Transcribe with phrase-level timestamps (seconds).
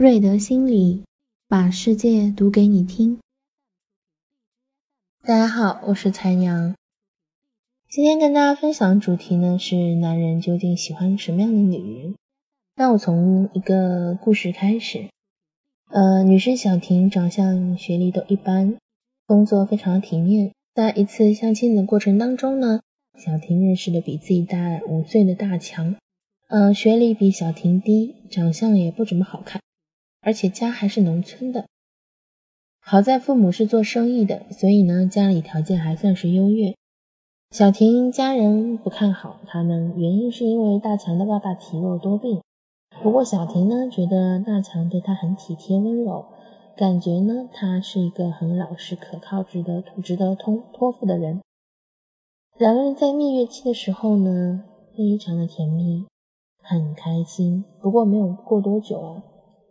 [0.00, 1.02] 瑞德心理
[1.48, 3.18] 把世界读给你听。
[5.24, 6.76] 大家好，我是才娘。
[7.90, 12.14] 今天跟大家分享的主题呢是男人究竟喜欢什么样的女人？
[12.76, 15.08] 那我从一个故事开始。
[15.90, 18.76] 呃，女生小婷长相、学历都一般，
[19.26, 20.52] 工作非常体面。
[20.76, 22.82] 在一次相亲的过程当中呢，
[23.18, 25.96] 小婷认识了比自己大五岁的大强。
[26.46, 29.60] 呃，学历比小婷低，长相也不怎么好看。
[30.20, 31.66] 而且家还是农村的，
[32.80, 36.74] 好在父母是做生意的，所以呢家里条件还算是优越。
[37.50, 42.42] 小婷家人不看好他们，原因是因为大强的爸爸体弱多病。
[43.02, 46.26] 不过小婷呢觉得大强对她很体贴温柔，
[46.76, 51.40] 感觉呢他是一个很老实可靠、值得值得托托付的人。
[52.58, 54.64] 两个人在蜜月期的时候呢，
[54.96, 56.06] 非常的甜蜜，
[56.60, 57.64] 很开心。
[57.80, 59.22] 不过没有过多久啊。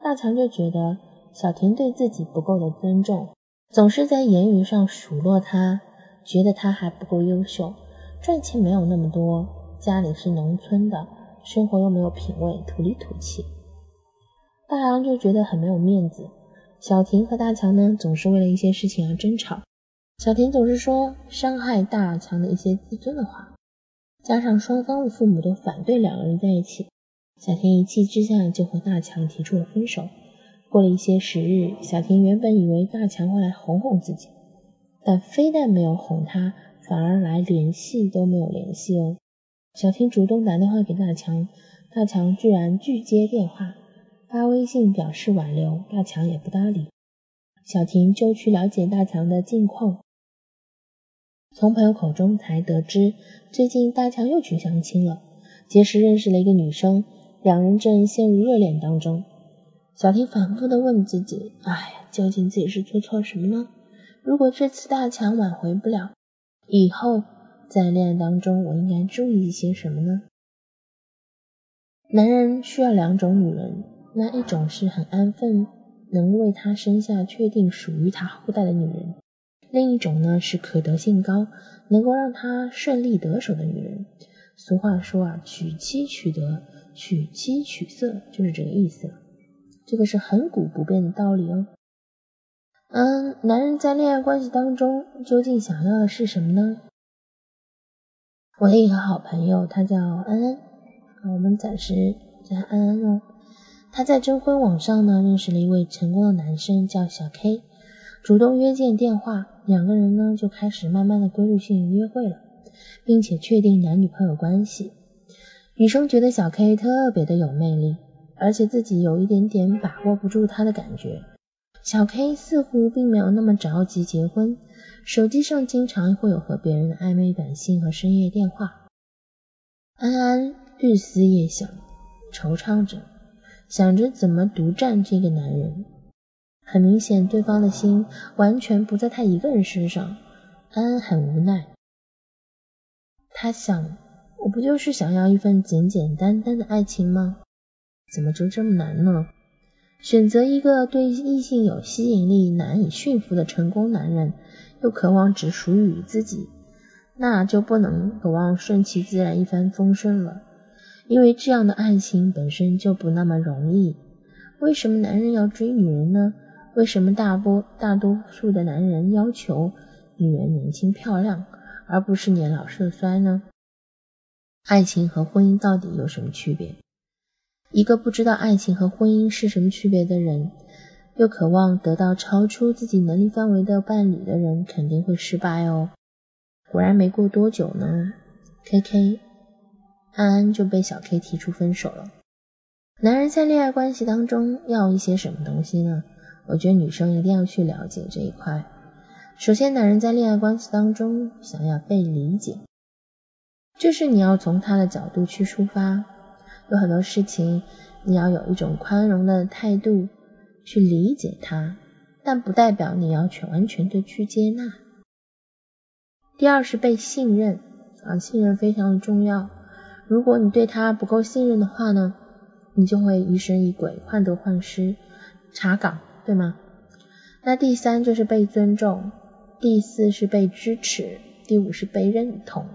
[0.01, 0.97] 大强就觉得
[1.33, 3.29] 小婷对自己不够的尊重，
[3.69, 5.81] 总是在言语上数落他，
[6.23, 7.73] 觉得他还不够优秀，
[8.21, 9.47] 赚钱没有那么多，
[9.79, 11.07] 家里是农村的，
[11.43, 13.45] 生活又没有品味，土里土气。
[14.69, 16.29] 大强就觉得很没有面子。
[16.79, 19.61] 小婷和大强呢，总是为了一些事情而争吵。
[20.19, 23.55] 小婷总是说伤害大强的一些自尊的话，
[24.23, 26.87] 加上双方的父母都反对两个人在一起。
[27.37, 30.09] 小婷一气之下就和大强提出了分手。
[30.69, 34.27] 过了一些时日，小婷原本以为大强会来哄哄自己，
[35.03, 39.17] 但非但没有哄他，反而来联系都没有联系哦。
[39.75, 41.47] 小婷主动打电话给大强，
[41.93, 43.75] 大强居然拒接电话，
[44.27, 46.87] 发微信表示挽留，大强也不搭理。
[47.63, 50.01] 小婷就去了解大强的近况，
[51.55, 53.13] 从朋友口中才得知，
[53.51, 55.21] 最近大强又去相亲了，
[55.69, 57.05] 结识认识了一个女生。
[57.47, 59.23] 两人正陷入热恋当中，
[59.95, 63.69] 小婷反复的问自己：哎，究竟自己是做错什么呢？
[64.21, 66.11] 如果这次大强挽回不了，
[66.67, 67.23] 以后
[67.69, 70.23] 在恋爱当中我应该注意一些什么呢？
[72.11, 75.67] 男人需要两种女人，那一种是很安分，
[76.11, 79.13] 能为他生下确定属于他后代的女人；
[79.71, 81.47] 另一种呢是可得性高，
[81.87, 84.05] 能够让他顺利得手的女人。
[84.57, 86.63] 俗话说啊，娶妻娶德。
[86.97, 89.13] 娶妻娶色就是这个意思了，
[89.85, 91.67] 这个是恒古不变的道理哦。
[92.89, 96.81] 嗯，男人在恋爱关系当中究竟想要的是什么呢？
[98.59, 100.57] 我的一个好朋友，他叫安安，
[101.35, 103.21] 我们暂时叫安安哦。
[103.91, 107.61] 他在征婚网上呢认识了一位成功的男生，叫小 K，
[108.23, 112.39] 主动约见电话，两个人呢就开始慢慢的规律性约会了，
[113.05, 114.93] 并且确定男女朋友关系。
[115.79, 117.97] 女生觉得小 K 特别的有魅力，
[118.35, 121.21] 而且自己有一点点把握不住他的感觉。
[121.83, 124.57] 小 K 似乎并没有那么着急结婚，
[125.05, 128.87] 手机上经常会有和别人的暧昧短信和深夜电话。
[129.93, 131.69] 安安日思夜想，
[132.33, 133.03] 惆怅着，
[133.69, 135.85] 想着怎么独占这个男人。
[136.65, 140.17] 很明显，对方的心完全不在他一个人身上。
[140.71, 141.67] 安安很无奈，
[143.29, 143.95] 他想。
[144.39, 147.37] 我不就是想要一份简简单单的爱情吗？
[148.13, 149.27] 怎么就这么难呢？
[149.99, 154.33] 选择一个对异性有吸引力、难以驯服的成功男人，
[154.81, 156.47] 又渴望只属于自己，
[157.17, 160.43] 那就不能渴望顺其自然一帆风顺了。
[161.07, 163.95] 因为这样的爱情本身就不那么容易。
[164.59, 166.33] 为什么男人要追女人呢？
[166.75, 169.71] 为什么大多大多数的男人要求
[170.15, 171.45] 女人年轻漂亮，
[171.87, 173.41] 而不是年老色衰呢？
[174.67, 176.75] 爱情和婚姻到底有什么区别？
[177.71, 180.51] 一个不知道爱情和婚姻是什么区别的人，
[181.15, 185.91] 又渴望得到超出自己能力范围的伴侣的人，肯定会失败哦。
[186.69, 188.11] 果然没过多久呢
[188.65, 189.19] ，K K
[190.13, 192.11] 安安就被小 K 提出分手了。
[192.99, 196.03] 男人在恋爱关系当中要一些什么东西呢？
[196.45, 198.65] 我觉得女生一定要去了解这一块。
[199.37, 202.57] 首先，男人在恋爱关系当中想要被理解。
[203.77, 206.05] 就是你要从他的角度去出发，
[206.69, 207.61] 有很多事情
[208.03, 210.09] 你要有一种宽容的态度
[210.63, 211.77] 去理解他，
[212.23, 214.73] 但不代表你要全完全的去接纳。
[216.37, 217.59] 第二是被信任
[218.03, 219.49] 啊，信任非常的重要。
[220.07, 222.15] 如果你对他不够信任的话呢，
[222.73, 224.95] 你就会疑神疑鬼、患得患失、
[225.53, 226.55] 查岗，对吗？
[227.43, 229.11] 那第三就是被尊重，
[229.59, 232.67] 第四是被支持，第五是被认同。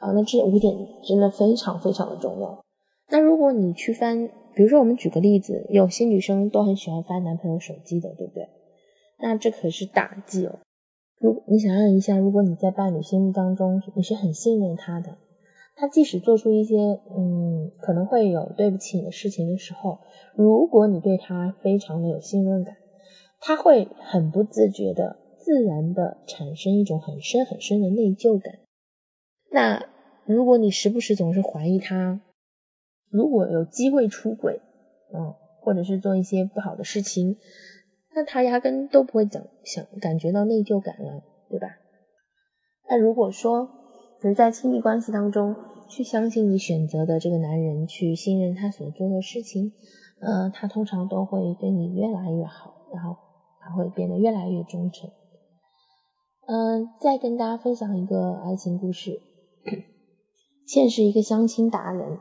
[0.00, 2.64] 好，那这五点真的非常非常的重要。
[3.10, 8.48] 那如果你去翻比如说我们举个例子，有些女生都很喜欢翻男朋友手机的，对不对？
[9.18, 10.60] 那这可是大忌哦。
[11.18, 15.18] 如你想象一下，如果你在伴侣心目当中你是很信任他的，
[15.76, 19.98] 他即使做出一些嗯可能会有对不起你的事情的时候，
[20.34, 22.76] 如果你对他非常的有信任感，
[23.38, 28.60] 他会很不自觉的、自然的产生一种很深很深的内疚感。
[29.50, 29.86] 那
[30.24, 32.20] 如果你时不时总是怀疑他，
[33.10, 34.60] 如果有机会出轨，
[35.12, 37.36] 嗯，或者是做一些不好的事情。
[38.14, 41.76] 那他压根都不会讲想感觉到内疚感了，对吧？
[42.88, 43.70] 那如果说
[44.22, 45.54] 能在亲密关系当中
[45.88, 49.72] 去相信你选择的这个男人，去信任他所做的事情，
[50.20, 53.16] 呃，他通常都会对你越来越好，然后
[53.60, 55.10] 他会变得越来越忠诚。
[56.46, 59.20] 嗯，再跟大家分享一个爱情故事。
[60.66, 62.18] 现是一个相亲达人，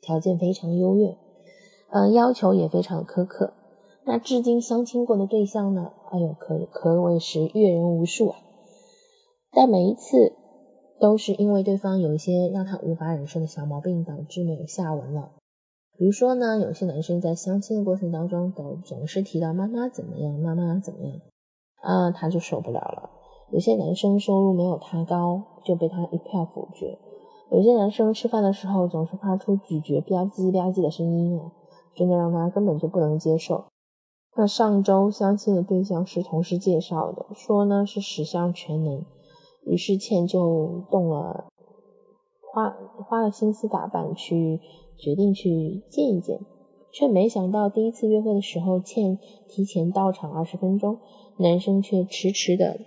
[0.00, 1.16] 条件非常优越，
[1.90, 3.54] 嗯，要求也非常苛刻。
[4.04, 5.92] 那至今相亲过的对象呢？
[6.10, 8.38] 哎呦，可可谓是阅人无数啊！
[9.52, 10.32] 但每一次
[10.98, 15.32] 都是因为对方有一些让他无法忍受的小毛病，导致没有下文了。
[15.96, 21.20] 比如说呢，有些男生在相亲的过程当中，都总是提到妈妈怎么样，妈妈怎么样，
[21.82, 23.10] 啊，他就受不了了。
[23.52, 26.98] 有些男生收入没有他高，就被他一票否决。
[27.50, 31.52] 有些男生吃饭的时候总是发出咀嚼吧唧吧唧的声音啊，
[31.96, 33.64] 真的让他根本就不能接受。
[34.36, 39.04] 那上周相亲的对象是同事介绍的，说呢是十项全能，
[39.66, 41.46] 于是倩就动了，
[42.52, 42.70] 花
[43.04, 44.60] 花了心思打扮去
[44.96, 46.38] 决定去见一见，
[46.92, 49.18] 却没想到第一次约会的时候，倩
[49.48, 50.98] 提前到场二十分钟，
[51.36, 52.78] 男生却迟迟的，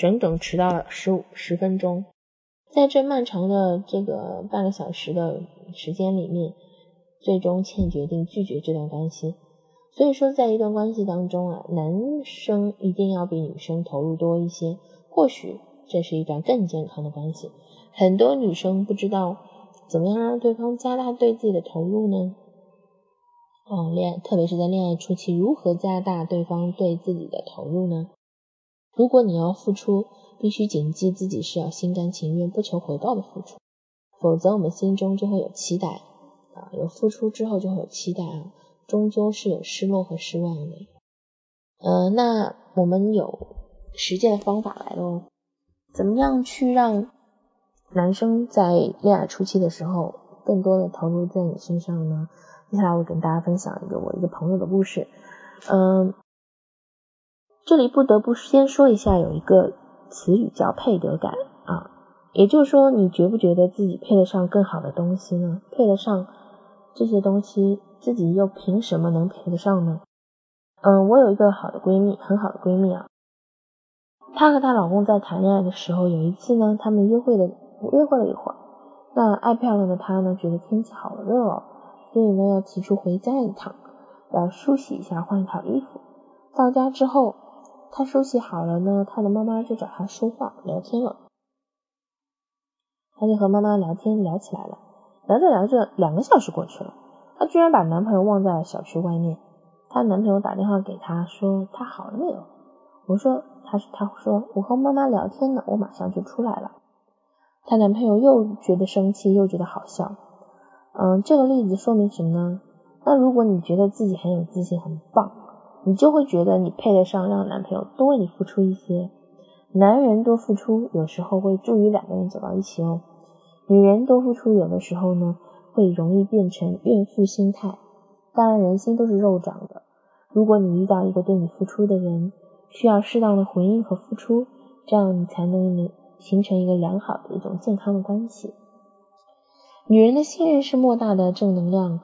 [0.00, 2.06] 整整迟到了十五十分钟，
[2.72, 5.42] 在这漫长的这个半个小时的
[5.74, 6.54] 时间里面，
[7.20, 9.34] 最终倩决定拒绝这段关系。
[9.92, 14.78] 所以说，在一段关系当中啊，男生一定要比女生投入多一些，
[15.10, 17.50] 或许这是一段更健康的关系。
[17.92, 19.36] 很多女生不知道
[19.86, 22.34] 怎么样让对方加大对自己的投入呢？
[23.68, 28.08] 哦，恋，特别是在恋爱初期，如何加大对方对自己的投入呢？
[29.00, 30.08] 如果你要付出，
[30.38, 33.56] 必须谨记自己是要心甘情愿、不求回报的付出，
[34.20, 36.02] 否则我们心中就会有期待
[36.52, 38.52] 啊，有付出之后就会有期待啊。
[38.86, 40.86] 终究是有失落和失望的，
[41.78, 43.56] 呃，那我们有
[43.94, 45.22] 实践的方法来喽。
[45.94, 47.10] 怎么样去让
[47.94, 52.28] 男生在恋爱初期的时候更多的投入在你身上呢？
[52.70, 55.08] 接下来我跟大家分享一个我一个朋友的故事。
[55.70, 56.12] 嗯，
[57.70, 59.74] 这里不得不先说一下，有一个
[60.08, 61.34] 词语叫配得感
[61.66, 61.92] 啊，
[62.32, 65.62] 也就是说，你觉不觉得自己配得上更好的东西呢？
[65.70, 66.26] 配得上
[66.94, 67.80] 这些东西？
[68.00, 70.00] 自己又凭什么能配得上呢？
[70.82, 73.06] 嗯，我有一个好的闺蜜，很好的闺蜜啊。
[74.34, 77.44] 她和她老公在谈恋爱的时候，有一次呢，他们约会了，
[77.92, 78.56] 约会了一会儿。
[79.14, 81.62] 那爱漂亮的她呢，觉得天气好热哦，
[82.12, 83.76] 所以呢，要提出回家一趟，
[84.32, 86.00] 要梳洗一下，换一套衣服。
[86.56, 87.36] 到家之后，
[87.92, 91.16] 她梳洗好了呢，她的妈妈就找她说话聊天了。
[93.16, 94.78] 她就和妈妈聊天聊起来了，
[95.26, 96.94] 聊着聊着，两个小时过去了。
[97.38, 99.38] 她居然把男朋友忘在了小区外面。
[99.88, 102.44] 她男朋友打电话给她说他好了没有？
[103.06, 106.72] 我说他是他说我和妈妈聊天呢，我马上就出来了。
[107.66, 110.14] 她男朋友又觉得生气又觉得好笑。
[110.92, 112.60] 嗯，这个例子说明什么呢？
[113.04, 115.32] 那如果你觉得自己很有自信很棒，
[115.84, 119.10] 你就会觉得你配得上让男朋友多为你付出一些。
[119.72, 123.00] 男人多付出有时候会助于两个人走到一起哦。
[123.66, 125.36] 女人多付出有的时候呢。
[125.72, 127.78] 会容易变成怨妇心态。
[128.34, 129.82] 当然，人心都是肉长的。
[130.32, 132.32] 如果你遇到一个对你付出的人，
[132.70, 134.48] 需要适当的回应和付出，
[134.86, 138.52] 这样你才能形成一个良好的一种健康的关系。
[139.86, 142.00] 女人的信任是莫大的正能量。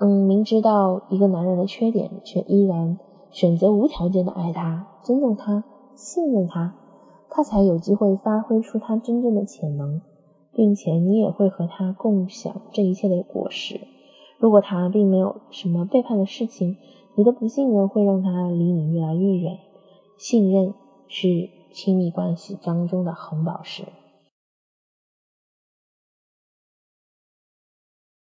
[0.00, 2.98] 嗯，明知道一个男人的缺点，却依然
[3.30, 5.62] 选择无条件的爱他、尊重他、
[5.94, 6.74] 信任他，
[7.28, 10.00] 他才有机会发挥出他真正的潜能。
[10.52, 13.80] 并且你也会和他共享这一切的果实。
[14.36, 16.76] 如果他并没有什么背叛的事情，
[17.14, 19.58] 你的不信任会让他离你越来越远。
[20.18, 20.74] 信任
[21.06, 23.84] 是亲密关系当中的红宝石。